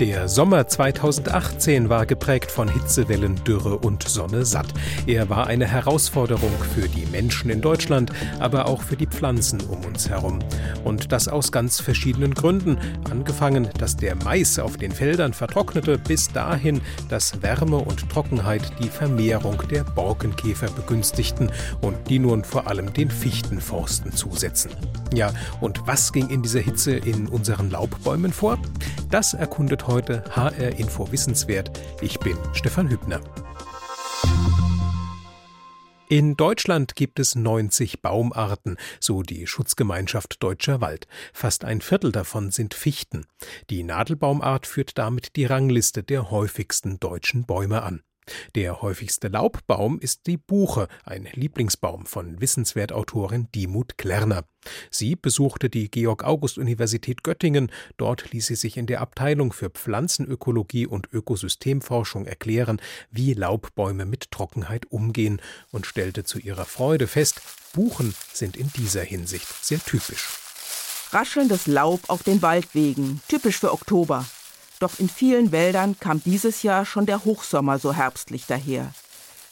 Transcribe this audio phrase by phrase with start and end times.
[0.00, 4.72] Der Sommer 2018 war geprägt von Hitzewellen, Dürre und Sonne satt.
[5.08, 9.84] Er war eine Herausforderung für die Menschen in Deutschland, aber auch für die Pflanzen um
[9.84, 10.38] uns herum.
[10.84, 12.78] Und das aus ganz verschiedenen Gründen.
[13.10, 18.90] Angefangen, dass der Mais auf den Feldern vertrocknete, bis dahin, dass Wärme und Trockenheit die
[18.90, 24.70] Vermehrung der Borkenkäfer begünstigten und die nun vor allem den Fichtenforsten zusetzen.
[25.12, 28.58] Ja, und was ging in dieser Hitze in unseren Laubbäumen vor?
[29.10, 31.70] Das erkundet heute HR Info Wissenswert.
[32.02, 33.20] Ich bin Stefan Hübner.
[36.10, 41.06] In Deutschland gibt es 90 Baumarten, so die Schutzgemeinschaft Deutscher Wald.
[41.32, 43.26] Fast ein Viertel davon sind Fichten.
[43.70, 48.02] Die Nadelbaumart führt damit die Rangliste der häufigsten deutschen Bäume an.
[48.54, 54.44] Der häufigste Laubbaum ist die Buche, ein Lieblingsbaum von Wissenswertautorin Dimut Klerner.
[54.90, 57.70] Sie besuchte die Georg-August-Universität Göttingen.
[57.96, 62.80] Dort ließ sie sich in der Abteilung für Pflanzenökologie und Ökosystemforschung erklären,
[63.10, 67.40] wie Laubbäume mit Trockenheit umgehen und stellte zu ihrer Freude fest,
[67.72, 70.28] Buchen sind in dieser Hinsicht sehr typisch.
[71.10, 74.26] Raschelndes Laub auf den Waldwegen, typisch für Oktober.
[74.80, 78.92] Doch in vielen Wäldern kam dieses Jahr schon der Hochsommer so herbstlich daher.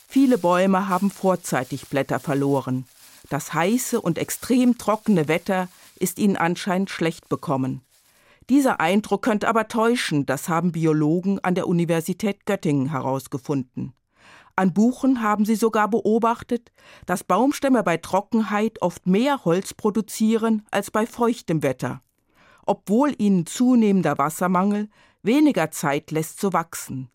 [0.09, 2.87] Viele Bäume haben vorzeitig Blätter verloren.
[3.29, 7.83] Das heiße und extrem trockene Wetter ist ihnen anscheinend schlecht bekommen.
[8.49, 13.93] Dieser Eindruck könnte aber täuschen, das haben Biologen an der Universität Göttingen herausgefunden.
[14.55, 16.71] An Buchen haben sie sogar beobachtet,
[17.05, 22.01] dass Baumstämme bei Trockenheit oft mehr Holz produzieren als bei feuchtem Wetter,
[22.65, 24.89] obwohl ihnen zunehmender Wassermangel
[25.27, 27.11] weniger Zeit lässt zu wachsen.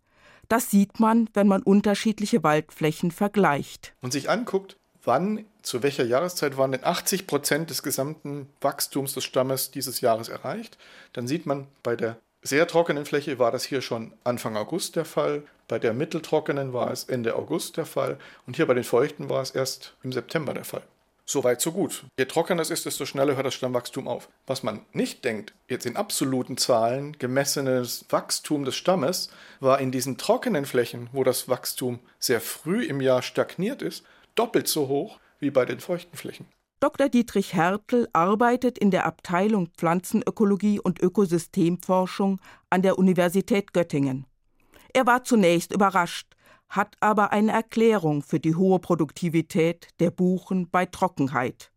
[0.47, 3.93] Das sieht man, wenn man unterschiedliche Waldflächen vergleicht.
[4.01, 9.23] Und sich anguckt, wann, zu welcher Jahreszeit waren denn 80 Prozent des gesamten Wachstums des
[9.23, 10.77] Stammes dieses Jahres erreicht,
[11.13, 15.05] dann sieht man, bei der sehr trockenen Fläche war das hier schon Anfang August der
[15.05, 19.29] Fall, bei der mitteltrockenen war es Ende August der Fall und hier bei den feuchten
[19.29, 20.83] war es erst im September der Fall.
[21.31, 22.03] So weit, so gut.
[22.19, 24.27] Je trockener es ist, desto schneller hört das Stammwachstum auf.
[24.47, 29.29] Was man nicht denkt, jetzt in absoluten Zahlen gemessenes Wachstum des Stammes
[29.61, 34.03] war in diesen trockenen Flächen, wo das Wachstum sehr früh im Jahr stagniert ist,
[34.35, 36.47] doppelt so hoch wie bei den feuchten Flächen.
[36.81, 37.07] Dr.
[37.07, 44.25] Dietrich Hertel arbeitet in der Abteilung Pflanzenökologie und Ökosystemforschung an der Universität Göttingen.
[44.91, 46.27] Er war zunächst überrascht,
[46.71, 51.71] hat aber eine Erklärung für die hohe Produktivität der Buchen bei Trockenheit.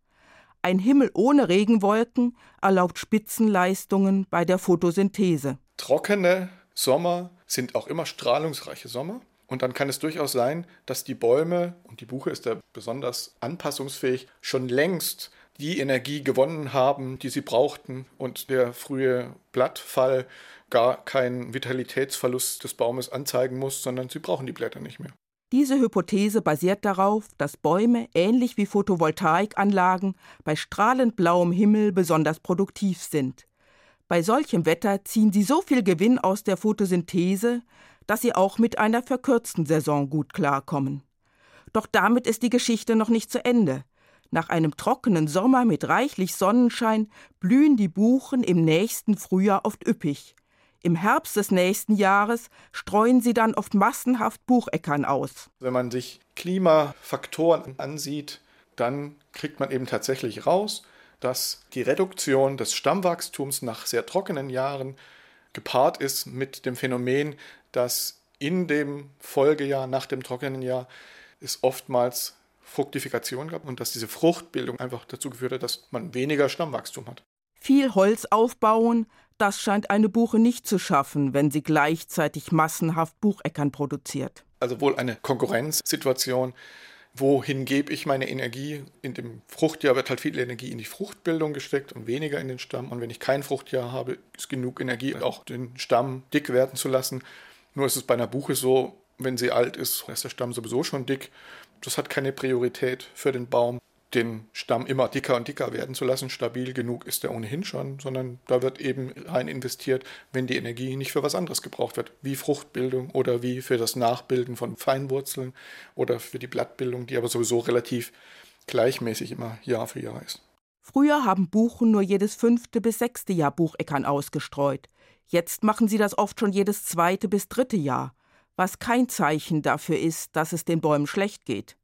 [0.62, 5.58] Ein Himmel ohne Regenwolken erlaubt Spitzenleistungen bei der Photosynthese.
[5.76, 9.20] Trockene Sommer sind auch immer strahlungsreiche Sommer.
[9.46, 13.36] Und dann kann es durchaus sein, dass die Bäume, und die Buche ist da besonders
[13.40, 20.26] anpassungsfähig, schon längst die Energie gewonnen haben, die sie brauchten und der frühe Blattfall
[20.74, 25.12] gar keinen Vitalitätsverlust des Baumes anzeigen muss, sondern sie brauchen die Blätter nicht mehr.
[25.52, 33.00] Diese Hypothese basiert darauf, dass Bäume ähnlich wie Photovoltaikanlagen bei strahlend blauem Himmel besonders produktiv
[33.00, 33.46] sind.
[34.08, 37.62] Bei solchem Wetter ziehen sie so viel Gewinn aus der Photosynthese,
[38.08, 41.04] dass sie auch mit einer verkürzten Saison gut klarkommen.
[41.72, 43.84] Doch damit ist die Geschichte noch nicht zu Ende.
[44.32, 50.34] Nach einem trockenen Sommer mit reichlich Sonnenschein blühen die Buchen im nächsten Frühjahr oft üppig.
[50.84, 55.48] Im Herbst des nächsten Jahres streuen sie dann oft massenhaft Bucheckern aus.
[55.58, 58.42] Wenn man sich Klimafaktoren ansieht,
[58.76, 60.82] dann kriegt man eben tatsächlich raus,
[61.20, 64.96] dass die Reduktion des Stammwachstums nach sehr trockenen Jahren
[65.54, 67.36] gepaart ist mit dem Phänomen,
[67.72, 70.86] dass in dem Folgejahr nach dem trockenen Jahr
[71.40, 76.50] es oftmals Fruktifikation gab und dass diese Fruchtbildung einfach dazu geführt hat, dass man weniger
[76.50, 77.22] Stammwachstum hat.
[77.64, 79.06] Viel Holz aufbauen,
[79.38, 84.44] das scheint eine Buche nicht zu schaffen, wenn sie gleichzeitig massenhaft Bucheckern produziert.
[84.60, 86.52] Also wohl eine Konkurrenzsituation.
[87.14, 88.84] Wohin gebe ich meine Energie?
[89.00, 92.58] In dem Fruchtjahr wird halt viel Energie in die Fruchtbildung gesteckt und weniger in den
[92.58, 92.92] Stamm.
[92.92, 96.88] Und wenn ich kein Fruchtjahr habe, ist genug Energie, auch den Stamm dick werden zu
[96.88, 97.22] lassen.
[97.74, 100.84] Nur ist es bei einer Buche so, wenn sie alt ist, ist der Stamm sowieso
[100.84, 101.30] schon dick.
[101.80, 103.80] Das hat keine Priorität für den Baum
[104.14, 106.30] den Stamm immer dicker und dicker werden zu lassen.
[106.30, 110.96] Stabil genug ist er ohnehin schon, sondern da wird eben rein investiert, wenn die Energie
[110.96, 115.52] nicht für was anderes gebraucht wird, wie Fruchtbildung oder wie für das Nachbilden von Feinwurzeln
[115.94, 118.12] oder für die Blattbildung, die aber sowieso relativ
[118.66, 120.40] gleichmäßig immer Jahr für Jahr ist.
[120.80, 124.88] Früher haben Buchen nur jedes fünfte bis sechste Jahr Bucheckern ausgestreut.
[125.26, 128.14] Jetzt machen sie das oft schon jedes zweite bis dritte Jahr,
[128.56, 131.76] was kein Zeichen dafür ist, dass es den Bäumen schlecht geht.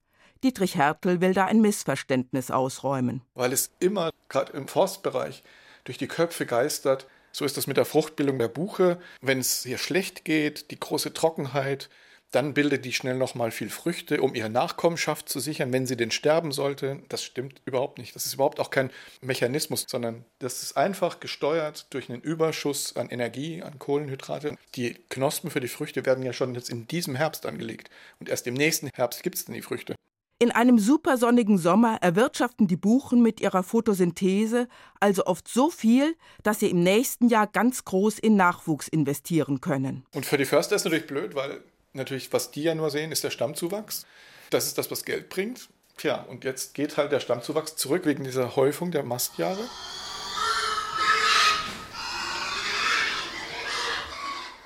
[0.43, 3.23] Dietrich Hertel will da ein Missverständnis ausräumen.
[3.35, 5.43] Weil es immer, gerade im Forstbereich,
[5.85, 7.07] durch die Köpfe geistert.
[7.33, 8.99] So ist das mit der Fruchtbildung der Buche.
[9.21, 11.89] Wenn es ihr schlecht geht, die große Trockenheit,
[12.31, 16.13] dann bildet die schnell nochmal viel Früchte, um ihre Nachkommenschaft zu sichern, wenn sie denn
[16.13, 17.03] sterben sollte.
[17.09, 18.15] Das stimmt überhaupt nicht.
[18.15, 18.91] Das ist überhaupt auch kein
[19.21, 24.57] Mechanismus, sondern das ist einfach gesteuert durch einen Überschuss an Energie, an Kohlenhydrate.
[24.77, 27.91] Die Knospen für die Früchte werden ja schon jetzt in diesem Herbst angelegt.
[28.21, 29.97] Und erst im nächsten Herbst gibt es dann die Früchte.
[30.43, 36.61] In einem supersonnigen Sommer erwirtschaften die Buchen mit ihrer Photosynthese also oft so viel, dass
[36.61, 40.07] sie im nächsten Jahr ganz groß in Nachwuchs investieren können.
[40.15, 41.61] Und für die Förster ist natürlich blöd, weil
[41.93, 44.07] natürlich, was die ja nur sehen, ist der Stammzuwachs.
[44.49, 45.69] Das ist das, was Geld bringt.
[45.99, 49.61] Tja, und jetzt geht halt der Stammzuwachs zurück wegen dieser Häufung der Mastjahre.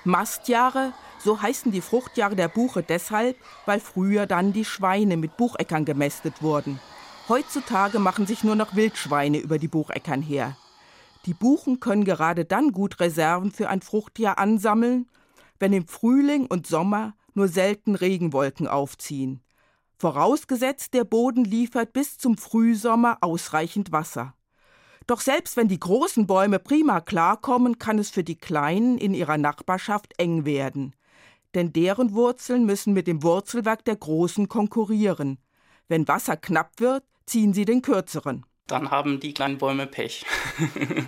[0.05, 0.93] Mastjahre,
[1.25, 6.43] so heißen die Fruchtjahre der Buche deshalb, weil früher dann die Schweine mit Bucheckern gemästet
[6.43, 6.79] wurden.
[7.29, 10.57] Heutzutage machen sich nur noch Wildschweine über die Bucheckern her.
[11.25, 15.09] Die Buchen können gerade dann gut Reserven für ein Fruchtjahr ansammeln,
[15.59, 19.41] wenn im Frühling und Sommer nur selten Regenwolken aufziehen.
[19.97, 24.35] Vorausgesetzt, der Boden liefert bis zum Frühsommer ausreichend Wasser.
[25.07, 29.39] Doch selbst wenn die großen Bäume prima klarkommen, kann es für die kleinen in ihrer
[29.39, 30.95] Nachbarschaft eng werden.
[31.55, 35.39] Denn deren Wurzeln müssen mit dem Wurzelwerk der großen konkurrieren.
[35.89, 38.45] Wenn Wasser knapp wird, ziehen sie den kürzeren.
[38.67, 40.25] Dann haben die kleinen Bäume Pech.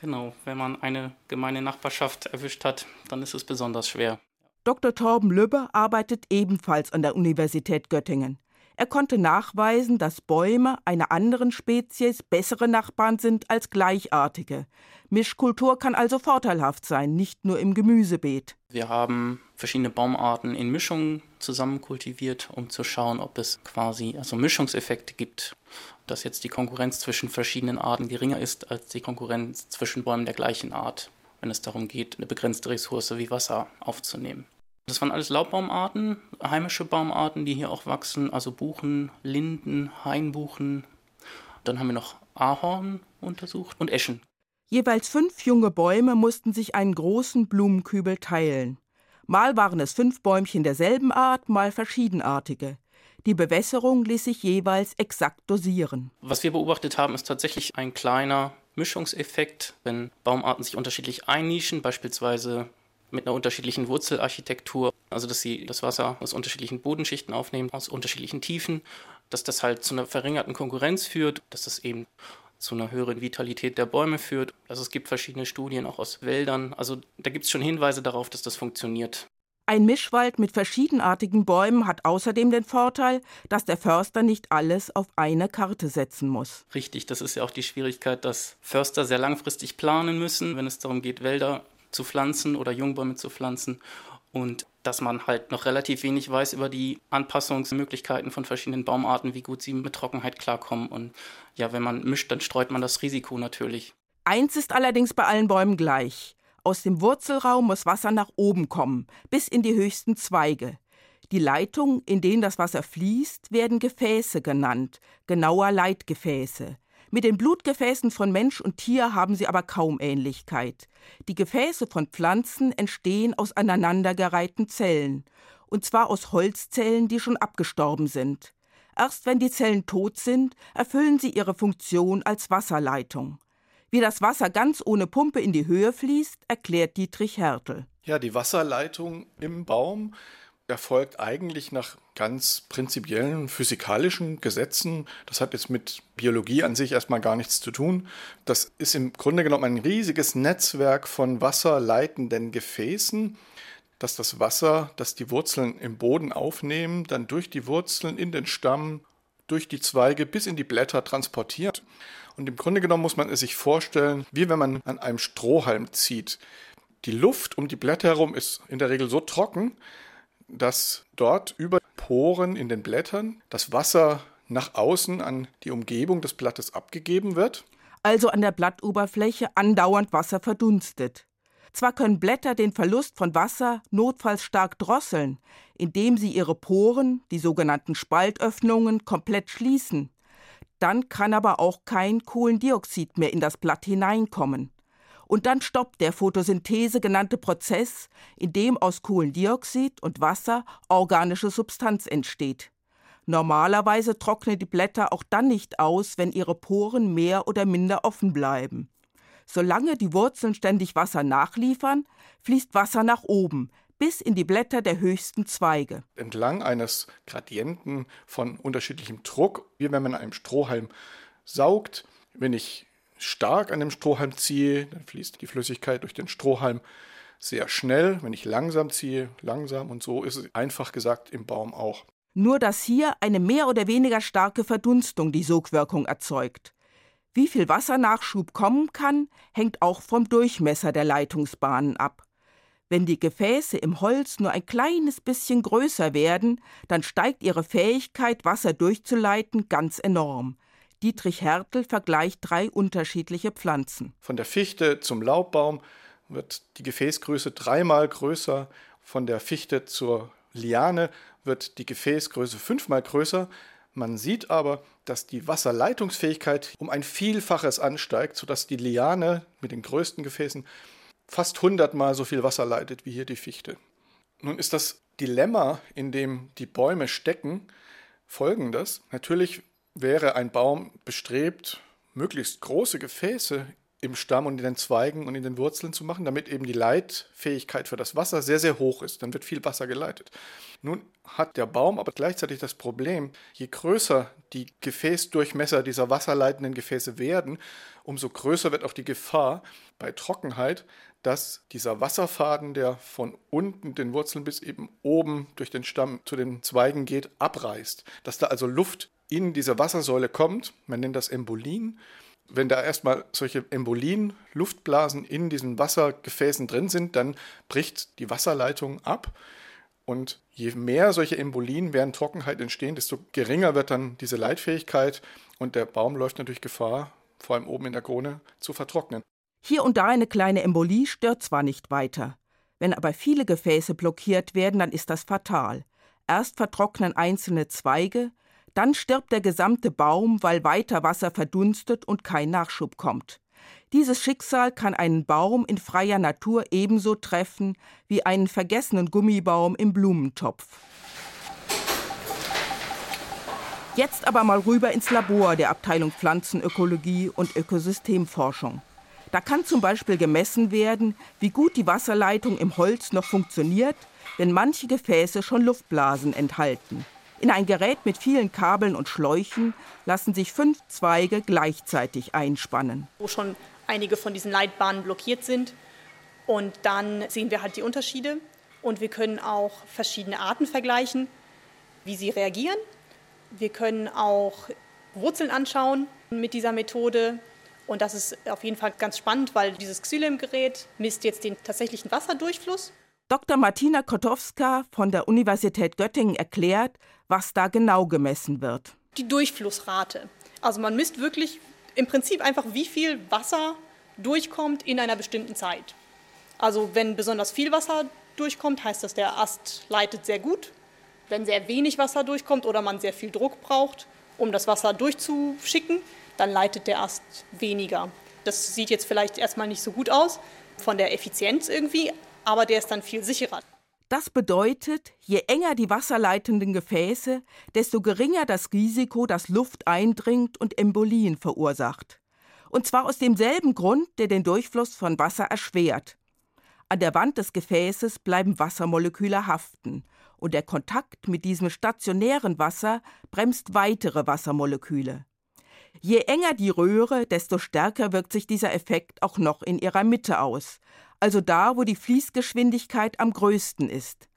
[0.00, 4.20] Genau, wenn man eine gemeine Nachbarschaft erwischt hat, dann ist es besonders schwer.
[4.62, 4.94] Dr.
[4.94, 8.38] Torben Lübbe arbeitet ebenfalls an der Universität Göttingen.
[8.78, 14.66] Er konnte nachweisen, dass Bäume einer anderen Spezies bessere Nachbarn sind als gleichartige.
[15.10, 18.54] Mischkultur kann also vorteilhaft sein, nicht nur im Gemüsebeet.
[18.68, 24.36] Wir haben verschiedene Baumarten in Mischungen zusammen kultiviert, um zu schauen, ob es quasi also
[24.36, 25.56] Mischungseffekte gibt
[26.06, 30.34] dass jetzt die Konkurrenz zwischen verschiedenen Arten geringer ist als die Konkurrenz zwischen Bäumen der
[30.34, 31.10] gleichen Art,
[31.42, 34.46] wenn es darum geht, eine begrenzte Ressource wie Wasser aufzunehmen.
[34.88, 40.84] Das waren alles Laubbaumarten, heimische Baumarten, die hier auch wachsen, also Buchen, Linden, Hainbuchen.
[41.64, 44.22] Dann haben wir noch Ahorn untersucht und Eschen.
[44.70, 48.78] Jeweils fünf junge Bäume mussten sich einen großen Blumenkübel teilen.
[49.26, 52.78] Mal waren es fünf Bäumchen derselben Art, mal verschiedenartige.
[53.26, 56.10] Die Bewässerung ließ sich jeweils exakt dosieren.
[56.22, 62.70] Was wir beobachtet haben, ist tatsächlich ein kleiner Mischungseffekt, wenn Baumarten sich unterschiedlich einnischen, beispielsweise
[63.10, 68.40] mit einer unterschiedlichen Wurzelarchitektur, also dass sie das Wasser aus unterschiedlichen Bodenschichten aufnehmen, aus unterschiedlichen
[68.40, 68.82] Tiefen,
[69.30, 72.06] dass das halt zu einer verringerten Konkurrenz führt, dass das eben
[72.58, 74.52] zu einer höheren Vitalität der Bäume führt.
[74.68, 76.74] Also es gibt verschiedene Studien auch aus Wäldern.
[76.74, 79.28] Also da gibt es schon Hinweise darauf, dass das funktioniert.
[79.66, 83.20] Ein Mischwald mit verschiedenartigen Bäumen hat außerdem den Vorteil,
[83.50, 86.64] dass der Förster nicht alles auf eine Karte setzen muss.
[86.74, 90.78] Richtig, das ist ja auch die Schwierigkeit, dass Förster sehr langfristig planen müssen, wenn es
[90.78, 93.80] darum geht, Wälder zu pflanzen oder Jungbäume zu pflanzen.
[94.32, 99.42] Und dass man halt noch relativ wenig weiß über die Anpassungsmöglichkeiten von verschiedenen Baumarten, wie
[99.42, 100.88] gut sie mit Trockenheit klarkommen.
[100.88, 101.12] Und
[101.56, 103.94] ja, wenn man mischt, dann streut man das Risiko natürlich.
[104.24, 106.36] Eins ist allerdings bei allen Bäumen gleich.
[106.62, 110.78] Aus dem Wurzelraum muss Wasser nach oben kommen, bis in die höchsten Zweige.
[111.32, 116.76] Die Leitungen, in denen das Wasser fließt, werden Gefäße genannt, genauer Leitgefäße.
[117.10, 120.88] Mit den Blutgefäßen von Mensch und Tier haben sie aber kaum Ähnlichkeit.
[121.26, 125.24] Die Gefäße von Pflanzen entstehen aus aneinandergereihten Zellen,
[125.68, 128.52] und zwar aus Holzzellen, die schon abgestorben sind.
[128.96, 133.38] Erst wenn die Zellen tot sind, erfüllen sie ihre Funktion als Wasserleitung.
[133.90, 137.86] Wie das Wasser ganz ohne Pumpe in die Höhe fließt, erklärt Dietrich Hertel.
[138.02, 140.14] Ja, die Wasserleitung im Baum
[140.68, 145.06] erfolgt eigentlich nach ganz prinzipiellen physikalischen Gesetzen.
[145.24, 148.06] Das hat jetzt mit Biologie an sich erstmal gar nichts zu tun.
[148.44, 153.38] Das ist im Grunde genommen ein riesiges Netzwerk von wasserleitenden Gefäßen,
[153.98, 158.46] dass das Wasser, das die Wurzeln im Boden aufnehmen, dann durch die Wurzeln in den
[158.46, 159.00] Stamm,
[159.46, 161.82] durch die Zweige bis in die Blätter transportiert.
[162.36, 165.92] Und im Grunde genommen muss man es sich vorstellen, wie wenn man an einem Strohhalm
[165.92, 166.38] zieht.
[167.06, 169.76] Die Luft um die Blätter herum ist in der Regel so trocken,
[170.48, 176.34] dass dort über Poren in den Blättern das Wasser nach außen an die Umgebung des
[176.34, 177.64] Blattes abgegeben wird.
[178.02, 181.26] Also an der Blattoberfläche andauernd Wasser verdunstet.
[181.72, 185.38] Zwar können Blätter den Verlust von Wasser notfalls stark drosseln,
[185.76, 190.10] indem sie ihre Poren, die sogenannten Spaltöffnungen, komplett schließen.
[190.78, 194.72] Dann kann aber auch kein Kohlendioxid mehr in das Blatt hineinkommen.
[195.28, 202.06] Und dann stoppt der Photosynthese genannte Prozess, in dem aus Kohlendioxid und Wasser organische Substanz
[202.06, 202.72] entsteht.
[203.26, 208.32] Normalerweise trocknen die Blätter auch dann nicht aus, wenn ihre Poren mehr oder minder offen
[208.32, 208.88] bleiben.
[209.44, 212.06] Solange die Wurzeln ständig Wasser nachliefern,
[212.40, 216.04] fließt Wasser nach oben, bis in die Blätter der höchsten Zweige.
[216.16, 220.88] Entlang eines Gradienten von unterschiedlichem Druck, wie wenn man einem Strohhalm
[221.44, 222.06] saugt.
[222.32, 222.86] Wenn ich
[223.18, 226.80] stark an dem Strohhalm ziehe, dann fließt die Flüssigkeit durch den Strohhalm
[227.38, 228.18] sehr schnell.
[228.22, 232.04] Wenn ich langsam ziehe, langsam und so ist es einfach gesagt im Baum auch.
[232.34, 236.74] Nur dass hier eine mehr oder weniger starke Verdunstung die Sogwirkung erzeugt.
[237.34, 242.24] Wie viel Wassernachschub kommen kann, hängt auch vom Durchmesser der Leitungsbahnen ab.
[242.88, 248.44] Wenn die Gefäße im Holz nur ein kleines bisschen größer werden, dann steigt ihre Fähigkeit,
[248.44, 250.56] Wasser durchzuleiten, ganz enorm.
[251.02, 254.14] Dietrich Hertel vergleicht drei unterschiedliche Pflanzen.
[254.20, 255.80] Von der Fichte zum Laubbaum
[256.28, 258.68] wird die Gefäßgröße dreimal größer,
[259.00, 261.10] von der Fichte zur Liane
[261.44, 263.48] wird die Gefäßgröße fünfmal größer.
[263.94, 269.82] Man sieht aber, dass die Wasserleitungsfähigkeit um ein Vielfaches ansteigt, sodass die Liane mit den
[269.82, 270.66] größten Gefäßen
[271.26, 273.76] fast hundertmal so viel Wasser leitet wie hier die Fichte.
[274.42, 277.66] Nun ist das Dilemma, in dem die Bäume stecken,
[278.26, 279.02] folgendes.
[279.10, 279.62] Natürlich
[280.00, 281.80] wäre ein Baum bestrebt,
[282.14, 283.66] möglichst große Gefäße
[284.00, 286.72] im Stamm und in den Zweigen und in den Wurzeln zu machen, damit eben die
[286.72, 289.22] Leitfähigkeit für das Wasser sehr, sehr hoch ist.
[289.22, 290.30] Dann wird viel Wasser geleitet.
[290.82, 297.18] Nun hat der Baum aber gleichzeitig das Problem, je größer die Gefäßdurchmesser dieser wasserleitenden Gefäße
[297.18, 297.58] werden,
[298.04, 299.64] umso größer wird auch die Gefahr
[299.98, 300.84] bei Trockenheit,
[301.22, 306.36] dass dieser Wasserfaden, der von unten den Wurzeln bis eben oben durch den Stamm zu
[306.36, 308.04] den Zweigen geht, abreißt.
[308.22, 311.98] Dass da also Luft in diese Wassersäule kommt, man nennt das Embolien.
[312.48, 317.36] Wenn da erstmal solche Embolien, Luftblasen in diesen Wassergefäßen drin sind, dann
[317.68, 319.32] bricht die Wasserleitung ab.
[320.06, 325.20] Und je mehr solche Embolien während Trockenheit entstehen, desto geringer wird dann diese Leitfähigkeit
[325.58, 329.22] und der Baum läuft natürlich Gefahr, vor allem oben in der Krone, zu vertrocknen.
[329.60, 332.38] Hier und da eine kleine Embolie stört zwar nicht weiter.
[332.78, 335.84] Wenn aber viele Gefäße blockiert werden, dann ist das fatal.
[336.26, 338.30] Erst vertrocknen einzelne Zweige,
[338.74, 343.40] dann stirbt der gesamte Baum, weil weiter Wasser verdunstet und kein Nachschub kommt.
[343.92, 349.92] Dieses Schicksal kann einen Baum in freier Natur ebenso treffen wie einen vergessenen Gummibaum im
[349.92, 350.66] Blumentopf.
[353.96, 358.80] Jetzt aber mal rüber ins Labor der Abteilung Pflanzenökologie und Ökosystemforschung.
[359.32, 363.96] Da kann zum Beispiel gemessen werden, wie gut die Wasserleitung im Holz noch funktioniert,
[364.36, 367.04] wenn manche Gefäße schon Luftblasen enthalten.
[367.40, 369.72] In ein Gerät mit vielen Kabeln und Schläuchen
[370.06, 373.06] lassen sich fünf Zweige gleichzeitig einspannen.
[373.18, 373.54] Wo schon
[373.86, 375.72] einige von diesen Leitbahnen blockiert sind.
[376.46, 378.38] Und dann sehen wir halt die Unterschiede.
[378.82, 381.28] Und wir können auch verschiedene Arten vergleichen,
[382.04, 382.78] wie sie reagieren.
[383.50, 384.68] Wir können auch
[385.14, 387.38] Wurzeln anschauen mit dieser Methode.
[387.86, 392.10] Und das ist auf jeden Fall ganz spannend, weil dieses Xylem-Gerät misst jetzt den tatsächlichen
[392.10, 392.92] Wasserdurchfluss.
[393.30, 393.58] Dr.
[393.58, 396.96] Martina Kotowska von der Universität Göttingen erklärt,
[397.28, 398.94] was da genau gemessen wird.
[399.18, 400.30] Die Durchflussrate.
[400.62, 401.60] Also man misst wirklich
[401.94, 403.74] im Prinzip einfach, wie viel Wasser
[404.16, 405.94] durchkommt in einer bestimmten Zeit.
[406.56, 408.06] Also wenn besonders viel Wasser
[408.36, 410.72] durchkommt, heißt das, der Ast leitet sehr gut.
[411.28, 414.06] Wenn sehr wenig Wasser durchkommt oder man sehr viel Druck braucht,
[414.38, 416.00] um das Wasser durchzuschicken,
[416.38, 418.10] dann leitet der Ast weniger.
[418.44, 420.40] Das sieht jetzt vielleicht erstmal nicht so gut aus
[420.78, 422.10] von der Effizienz irgendwie,
[422.48, 423.60] aber der ist dann viel sicherer.
[424.08, 427.42] Das bedeutet, je enger die wasserleitenden Gefäße,
[427.74, 432.20] desto geringer das Risiko, dass Luft eindringt und Embolien verursacht.
[432.70, 436.16] Und zwar aus demselben Grund, der den Durchfluss von Wasser erschwert.
[436.88, 440.04] An der Wand des Gefäßes bleiben Wassermoleküle haften,
[440.38, 445.26] und der Kontakt mit diesem stationären Wasser bremst weitere Wassermoleküle.
[446.00, 450.40] Je enger die Röhre, desto stärker wirkt sich dieser Effekt auch noch in ihrer Mitte
[450.40, 450.78] aus,
[451.20, 454.28] also da, wo die Fließgeschwindigkeit am größten ist.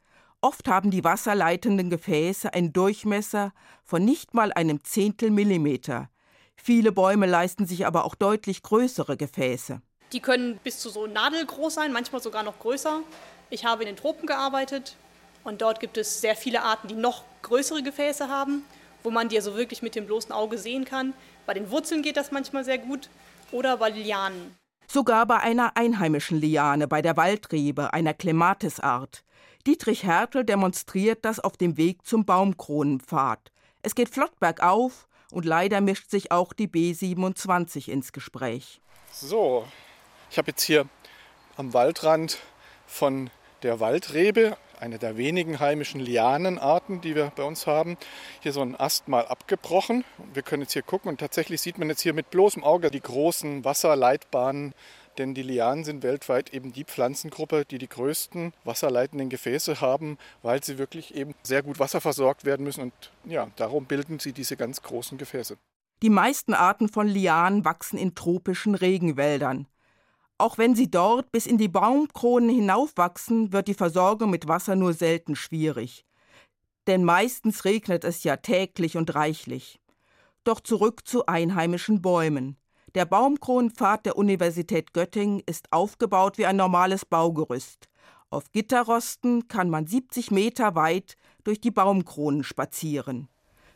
[0.42, 3.54] Oft haben die wasserleitenden Gefäße einen Durchmesser
[3.84, 6.10] von nicht mal einem Zehntel Millimeter.
[6.56, 9.82] Viele Bäume leisten sich aber auch deutlich größere Gefäße.
[10.14, 13.02] Die können bis zu so nadelgroß sein, manchmal sogar noch größer.
[13.52, 14.96] Ich habe in den Tropen gearbeitet
[15.44, 18.64] und dort gibt es sehr viele Arten, die noch größere Gefäße haben,
[19.04, 21.14] wo man die also wirklich mit dem bloßen Auge sehen kann.
[21.46, 23.10] Bei den Wurzeln geht das manchmal sehr gut
[23.52, 24.56] oder bei Lianen.
[24.88, 29.24] Sogar bei einer einheimischen Liane, bei der Waldrebe, einer Clematisart.
[29.66, 33.52] Dietrich Hertel demonstriert das auf dem Weg zum Baumkronenpfad.
[33.84, 38.82] Es geht flott bergauf und leider mischt sich auch die B27 ins Gespräch.
[39.12, 39.66] So,
[40.30, 40.88] ich habe jetzt hier
[41.58, 42.40] am Waldrand
[42.86, 43.30] von
[43.64, 47.98] der Waldrebe eine der wenigen heimischen Lianenarten, die wir bei uns haben.
[48.42, 50.04] Hier so ein Ast mal abgebrochen.
[50.34, 53.02] Wir können jetzt hier gucken und tatsächlich sieht man jetzt hier mit bloßem Auge die
[53.02, 54.74] großen Wasserleitbahnen
[55.18, 60.64] denn die Lianen sind weltweit eben die Pflanzengruppe, die die größten wasserleitenden Gefäße haben, weil
[60.64, 62.94] sie wirklich eben sehr gut wasserversorgt werden müssen und
[63.26, 65.58] ja, darum bilden sie diese ganz großen Gefäße.
[66.02, 69.68] Die meisten Arten von Lianen wachsen in tropischen Regenwäldern.
[70.42, 74.94] Auch wenn sie dort bis in die Baumkronen hinaufwachsen, wird die Versorgung mit Wasser nur
[74.94, 76.04] selten schwierig.
[76.88, 79.80] Denn meistens regnet es ja täglich und reichlich.
[80.44, 82.58] Doch zurück zu einheimischen Bäumen.
[82.96, 87.88] Der Baumkronenpfad der Universität Göttingen ist aufgebaut wie ein normales Baugerüst.
[88.32, 93.28] Auf Gitterrosten kann man 70 Meter weit durch die Baumkronen spazieren.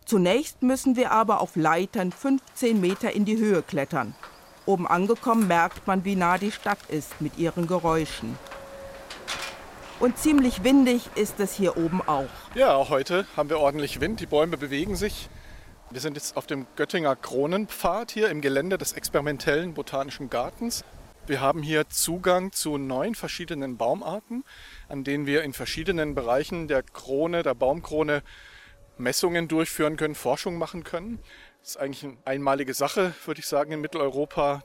[0.03, 4.15] Zunächst müssen wir aber auf Leitern 15 Meter in die Höhe klettern.
[4.65, 8.37] Oben angekommen merkt man, wie nah die Stadt ist mit ihren Geräuschen.
[9.99, 12.27] Und ziemlich windig ist es hier oben auch.
[12.53, 14.19] Ja, heute haben wir ordentlich Wind.
[14.19, 15.29] Die Bäume bewegen sich.
[15.91, 20.83] Wir sind jetzt auf dem Göttinger Kronenpfad hier im Gelände des experimentellen Botanischen Gartens.
[21.27, 24.43] Wir haben hier Zugang zu neun verschiedenen Baumarten,
[24.89, 28.21] an denen wir in verschiedenen Bereichen der Krone, der Baumkrone
[28.97, 31.19] Messungen durchführen können, Forschung machen können.
[31.65, 34.61] Das ist eigentlich eine einmalige Sache, würde ich sagen, in Mitteleuropa,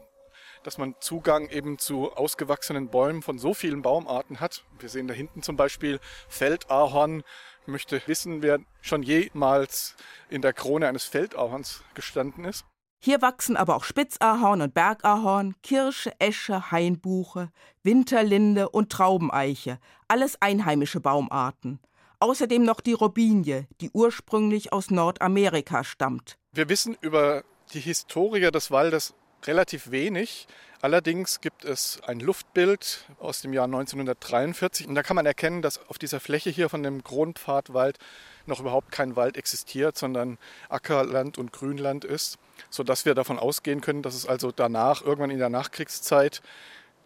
[0.64, 4.64] dass man Zugang eben zu ausgewachsenen Bäumen von so vielen Baumarten hat.
[4.78, 7.22] Wir sehen da hinten zum Beispiel Feldahorn.
[7.62, 9.96] Ich möchte wissen, wer schon jemals
[10.28, 12.66] in der Krone eines Feldahorns gestanden ist.
[13.02, 17.50] Hier wachsen aber auch Spitzahorn und Bergahorn, Kirsche, Esche, Hainbuche,
[17.82, 21.80] Winterlinde und Traubeneiche, alles einheimische Baumarten.
[22.20, 26.36] Außerdem noch die Robinie, die ursprünglich aus Nordamerika stammt.
[26.52, 29.14] Wir wissen über die Historie des Waldes
[29.46, 30.46] relativ wenig.
[30.82, 35.80] Allerdings gibt es ein Luftbild aus dem Jahr 1943 und da kann man erkennen, dass
[35.88, 37.98] auf dieser Fläche hier von dem Grundpfadwald
[38.44, 40.36] noch überhaupt kein Wald existiert, sondern
[40.68, 45.38] Ackerland und Grünland ist, sodass wir davon ausgehen können, dass es also danach, irgendwann in
[45.38, 46.42] der Nachkriegszeit,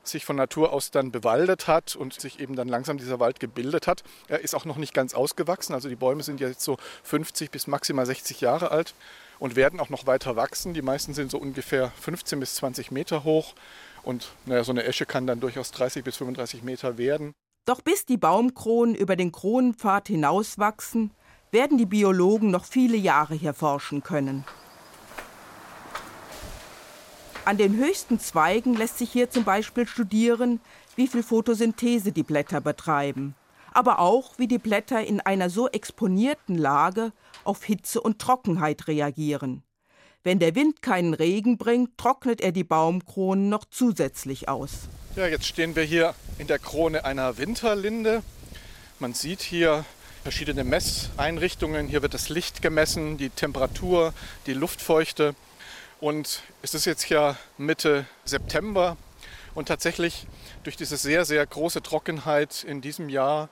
[0.08, 3.86] sich von Natur aus dann bewaldet hat und sich eben dann langsam dieser Wald gebildet
[3.86, 4.04] hat.
[4.28, 7.66] Er ist auch noch nicht ganz ausgewachsen, also die Bäume sind jetzt so 50 bis
[7.66, 8.94] maximal 60 Jahre alt
[9.38, 10.74] und werden auch noch weiter wachsen.
[10.74, 13.54] Die meisten sind so ungefähr 15 bis 20 Meter hoch
[14.02, 17.32] und naja, so eine Esche kann dann durchaus 30 bis 35 Meter werden.
[17.66, 21.10] Doch bis die Baumkronen über den Kronenpfad hinauswachsen,
[21.50, 24.44] werden die Biologen noch viele Jahre hier forschen können.
[27.46, 30.60] An den höchsten Zweigen lässt sich hier zum Beispiel studieren,
[30.96, 33.34] wie viel Photosynthese die Blätter betreiben,
[33.74, 37.12] aber auch, wie die Blätter in einer so exponierten Lage
[37.44, 39.62] auf Hitze und Trockenheit reagieren.
[40.22, 44.88] Wenn der Wind keinen Regen bringt, trocknet er die Baumkronen noch zusätzlich aus.
[45.14, 48.22] Ja, jetzt stehen wir hier in der Krone einer Winterlinde.
[48.98, 49.84] Man sieht hier
[50.22, 51.88] verschiedene Messeinrichtungen.
[51.88, 54.14] Hier wird das Licht gemessen, die Temperatur,
[54.46, 55.34] die Luftfeuchte.
[56.04, 58.98] Und es ist jetzt ja Mitte September.
[59.54, 60.26] Und tatsächlich
[60.62, 63.48] durch diese sehr, sehr große Trockenheit in diesem Jahr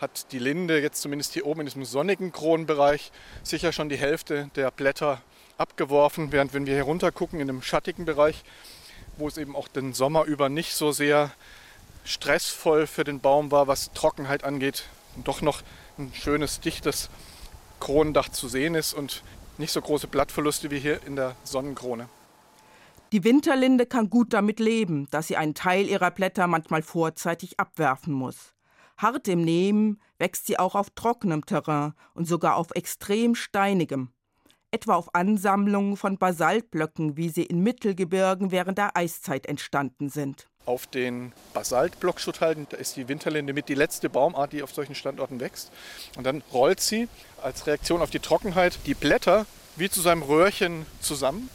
[0.00, 3.12] hat die Linde jetzt zumindest hier oben in diesem sonnigen Kronenbereich
[3.44, 5.22] sicher schon die Hälfte der Blätter
[5.58, 8.42] abgeworfen, während wenn wir hier runter gucken in dem schattigen Bereich,
[9.16, 11.30] wo es eben auch den Sommer über nicht so sehr
[12.04, 14.86] stressvoll für den Baum war, was Trockenheit angeht,
[15.22, 15.62] doch noch
[15.98, 17.10] ein schönes, dichtes
[17.78, 18.92] Kronendach zu sehen ist.
[18.92, 19.22] Und
[19.58, 22.08] nicht so große Blattverluste wie hier in der Sonnenkrone.
[23.12, 28.12] Die Winterlinde kann gut damit leben, dass sie einen Teil ihrer Blätter manchmal vorzeitig abwerfen
[28.12, 28.54] muss.
[28.96, 34.10] Hart im Nehmen wächst sie auch auf trockenem Terrain und sogar auf extrem steinigem,
[34.70, 40.48] etwa auf Ansammlungen von Basaltblöcken, wie sie in Mittelgebirgen während der Eiszeit entstanden sind.
[40.66, 45.38] Auf den Basaltblockschutthalden da ist die Winterlinde mit die letzte Baumart, die auf solchen Standorten
[45.38, 45.70] wächst.
[46.16, 47.08] Und dann rollt sie
[47.40, 51.48] als Reaktion auf die Trockenheit die Blätter wie zu seinem Röhrchen zusammen.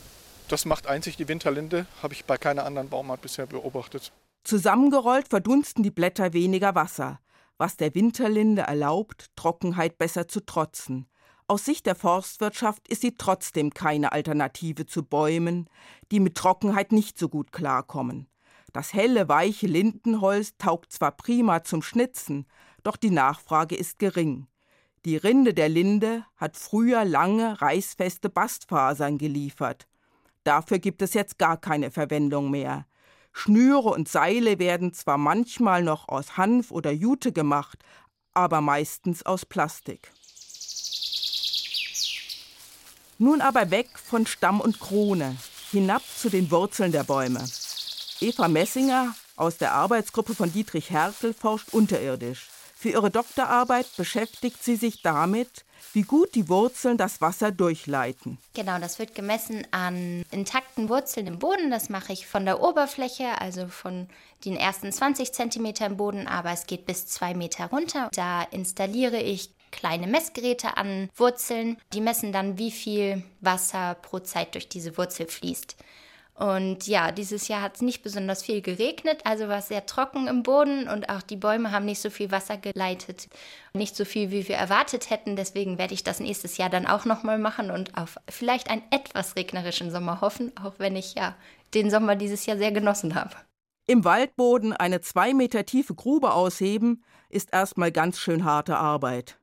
[0.47, 4.13] Das macht einzig die Winterlinde, habe ich bei keiner anderen Baumart bisher beobachtet.
[4.45, 7.19] Zusammengerollt verdunsten die Blätter weniger Wasser,
[7.57, 11.07] was der Winterlinde erlaubt, Trockenheit besser zu trotzen.
[11.47, 15.69] Aus Sicht der Forstwirtschaft ist sie trotzdem keine Alternative zu Bäumen,
[16.09, 18.30] die mit Trockenheit nicht so gut klarkommen.
[18.73, 22.45] Das helle, weiche Lindenholz taugt zwar prima zum Schnitzen,
[22.83, 24.47] doch die Nachfrage ist gering.
[25.03, 29.87] Die Rinde der Linde hat früher lange, reißfeste Bastfasern geliefert.
[30.43, 32.85] Dafür gibt es jetzt gar keine Verwendung mehr.
[33.33, 37.83] Schnüre und Seile werden zwar manchmal noch aus Hanf oder Jute gemacht,
[38.33, 40.11] aber meistens aus Plastik.
[43.17, 45.35] Nun aber weg von Stamm und Krone,
[45.71, 47.43] hinab zu den Wurzeln der Bäume.
[48.21, 52.49] Eva Messinger aus der Arbeitsgruppe von Dietrich Hertel forscht unterirdisch.
[52.75, 58.37] Für ihre Doktorarbeit beschäftigt sie sich damit, wie gut die Wurzeln das Wasser durchleiten.
[58.53, 61.71] Genau, das wird gemessen an intakten Wurzeln im Boden.
[61.71, 64.07] Das mache ich von der Oberfläche, also von
[64.45, 68.09] den ersten 20 Zentimeter im Boden, aber es geht bis zwei Meter runter.
[68.13, 71.77] Da installiere ich kleine Messgeräte an Wurzeln.
[71.93, 75.75] Die messen dann, wie viel Wasser pro Zeit durch diese Wurzel fließt.
[76.33, 80.27] Und ja, dieses Jahr hat es nicht besonders viel geregnet, also war es sehr trocken
[80.27, 83.27] im Boden und auch die Bäume haben nicht so viel Wasser geleitet.
[83.73, 85.35] Nicht so viel, wie wir erwartet hätten.
[85.35, 89.35] Deswegen werde ich das nächstes Jahr dann auch nochmal machen und auf vielleicht einen etwas
[89.35, 91.35] regnerischen Sommer hoffen, auch wenn ich ja
[91.73, 93.35] den Sommer dieses Jahr sehr genossen habe.
[93.87, 99.37] Im Waldboden eine zwei Meter tiefe Grube ausheben, ist erstmal ganz schön harte Arbeit.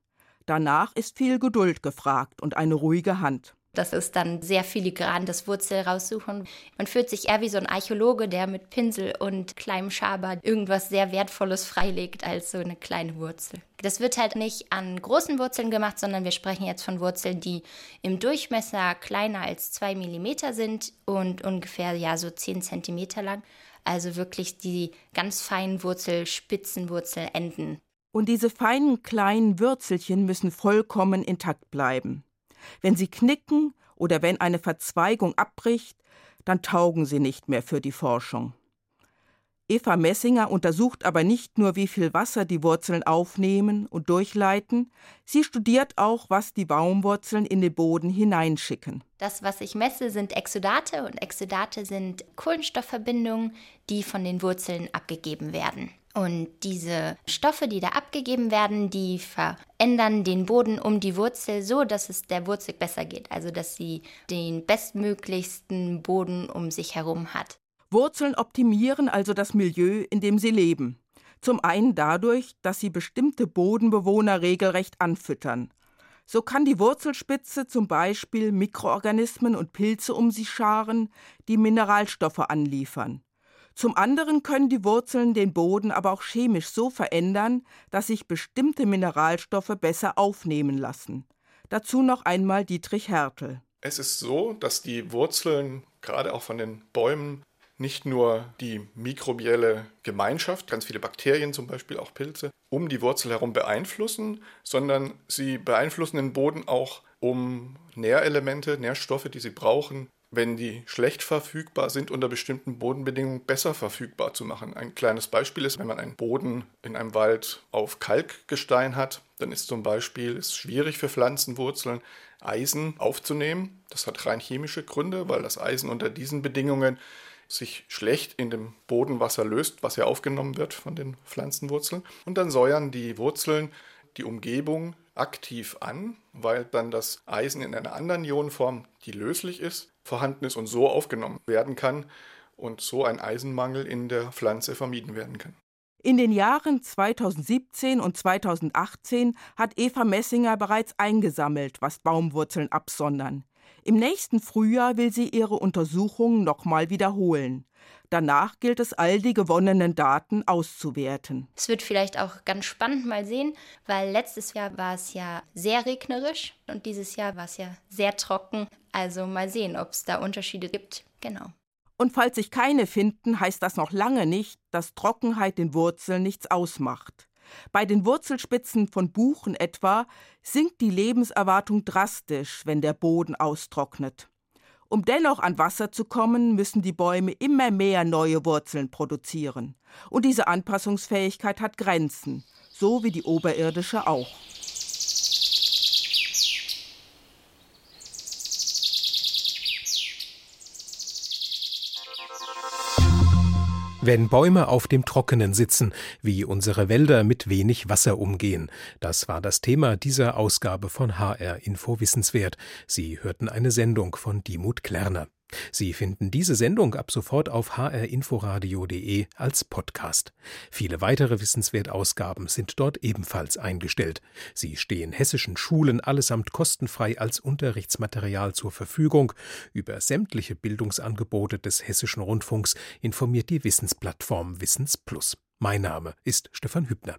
[0.46, 3.54] Danach ist viel Geduld gefragt und eine ruhige Hand.
[3.78, 6.48] Das ist dann sehr filigran, das Wurzel raussuchen.
[6.78, 10.88] Man fühlt sich eher wie so ein Archäologe, der mit Pinsel und kleinem Schaber irgendwas
[10.88, 13.60] sehr Wertvolles freilegt als so eine kleine Wurzel.
[13.80, 17.62] Das wird halt nicht an großen Wurzeln gemacht, sondern wir sprechen jetzt von Wurzeln, die
[18.02, 23.44] im Durchmesser kleiner als zwei Millimeter sind und ungefähr ja so zehn Zentimeter lang.
[23.84, 27.78] Also wirklich die ganz feinen Wurzelspitzen, Wurzelenden.
[28.10, 32.24] Und diese feinen kleinen Würzelchen müssen vollkommen intakt bleiben.
[32.80, 35.98] Wenn sie knicken oder wenn eine Verzweigung abbricht,
[36.44, 38.54] dann taugen sie nicht mehr für die Forschung.
[39.70, 44.90] Eva Messinger untersucht aber nicht nur, wie viel Wasser die Wurzeln aufnehmen und durchleiten,
[45.26, 49.04] sie studiert auch, was die Baumwurzeln in den Boden hineinschicken.
[49.18, 53.54] Das, was ich messe, sind Exudate und Exudate sind Kohlenstoffverbindungen,
[53.90, 55.90] die von den Wurzeln abgegeben werden.
[56.18, 61.84] Und diese Stoffe, die da abgegeben werden, die verändern den Boden um die Wurzel so,
[61.84, 63.30] dass es der Wurzel besser geht.
[63.30, 67.60] Also dass sie den bestmöglichsten Boden um sich herum hat.
[67.92, 70.98] Wurzeln optimieren also das Milieu, in dem sie leben.
[71.40, 75.72] Zum einen dadurch, dass sie bestimmte Bodenbewohner regelrecht anfüttern.
[76.26, 81.10] So kann die Wurzelspitze zum Beispiel Mikroorganismen und Pilze um sich scharen,
[81.46, 83.22] die Mineralstoffe anliefern.
[83.78, 87.62] Zum anderen können die Wurzeln den Boden aber auch chemisch so verändern,
[87.92, 91.28] dass sich bestimmte Mineralstoffe besser aufnehmen lassen.
[91.68, 93.62] Dazu noch einmal Dietrich Hertel.
[93.80, 97.44] Es ist so, dass die Wurzeln gerade auch von den Bäumen
[97.76, 103.30] nicht nur die mikrobielle Gemeinschaft, ganz viele Bakterien zum Beispiel, auch Pilze, um die Wurzel
[103.30, 110.56] herum beeinflussen, sondern sie beeinflussen den Boden auch, um Nährelemente, Nährstoffe, die sie brauchen, wenn
[110.56, 114.74] die schlecht verfügbar sind, unter bestimmten Bodenbedingungen besser verfügbar zu machen.
[114.74, 119.52] Ein kleines Beispiel ist, wenn man einen Boden in einem Wald auf Kalkgestein hat, dann
[119.52, 122.02] ist zum Beispiel es schwierig für Pflanzenwurzeln,
[122.40, 123.82] Eisen aufzunehmen.
[123.88, 126.98] Das hat rein chemische Gründe, weil das Eisen unter diesen Bedingungen
[127.48, 132.04] sich schlecht in dem Bodenwasser löst, was ja aufgenommen wird von den Pflanzenwurzeln.
[132.26, 133.72] Und dann säuern die Wurzeln
[134.18, 139.90] die Umgebung aktiv an, weil dann das Eisen in einer anderen Ionenform, die löslich ist,
[140.04, 142.06] vorhanden ist und so aufgenommen werden kann
[142.56, 145.54] und so ein Eisenmangel in der Pflanze vermieden werden kann.
[146.02, 153.44] In den Jahren 2017 und 2018 hat Eva Messinger bereits eingesammelt, was Baumwurzeln absondern.
[153.84, 157.64] Im nächsten Frühjahr will sie ihre Untersuchungen nochmal wiederholen.
[158.10, 161.46] Danach gilt es, all die gewonnenen Daten auszuwerten.
[161.54, 163.54] Es wird vielleicht auch ganz spannend mal sehen,
[163.86, 168.16] weil letztes Jahr war es ja sehr regnerisch und dieses Jahr war es ja sehr
[168.16, 168.66] trocken.
[168.92, 171.04] Also mal sehen, ob es da Unterschiede gibt.
[171.20, 171.52] Genau.
[171.98, 176.50] Und falls sich keine finden, heißt das noch lange nicht, dass Trockenheit den Wurzeln nichts
[176.50, 177.27] ausmacht.
[177.72, 180.06] Bei den Wurzelspitzen von Buchen etwa
[180.42, 184.28] sinkt die Lebenserwartung drastisch, wenn der Boden austrocknet.
[184.90, 189.74] Um dennoch an Wasser zu kommen, müssen die Bäume immer mehr neue Wurzeln produzieren.
[190.08, 194.28] Und diese Anpassungsfähigkeit hat Grenzen, so wie die oberirdische auch.
[204.08, 205.92] Wenn Bäume auf dem Trockenen sitzen,
[206.22, 208.70] wie unsere Wälder mit wenig Wasser umgehen.
[209.00, 212.56] Das war das Thema dieser Ausgabe von HR Info Wissenswert.
[212.86, 215.28] Sie hörten eine Sendung von Dimut Klerner.
[215.72, 220.32] Sie finden diese Sendung ab sofort auf hrinforadio.de als Podcast.
[220.70, 224.20] Viele weitere Wissenswertausgaben sind dort ebenfalls eingestellt.
[224.54, 229.32] Sie stehen hessischen Schulen allesamt kostenfrei als Unterrichtsmaterial zur Verfügung.
[229.72, 235.36] Über sämtliche Bildungsangebote des Hessischen Rundfunks informiert die Wissensplattform Wissensplus.
[235.58, 237.18] Mein Name ist Stefan Hübner.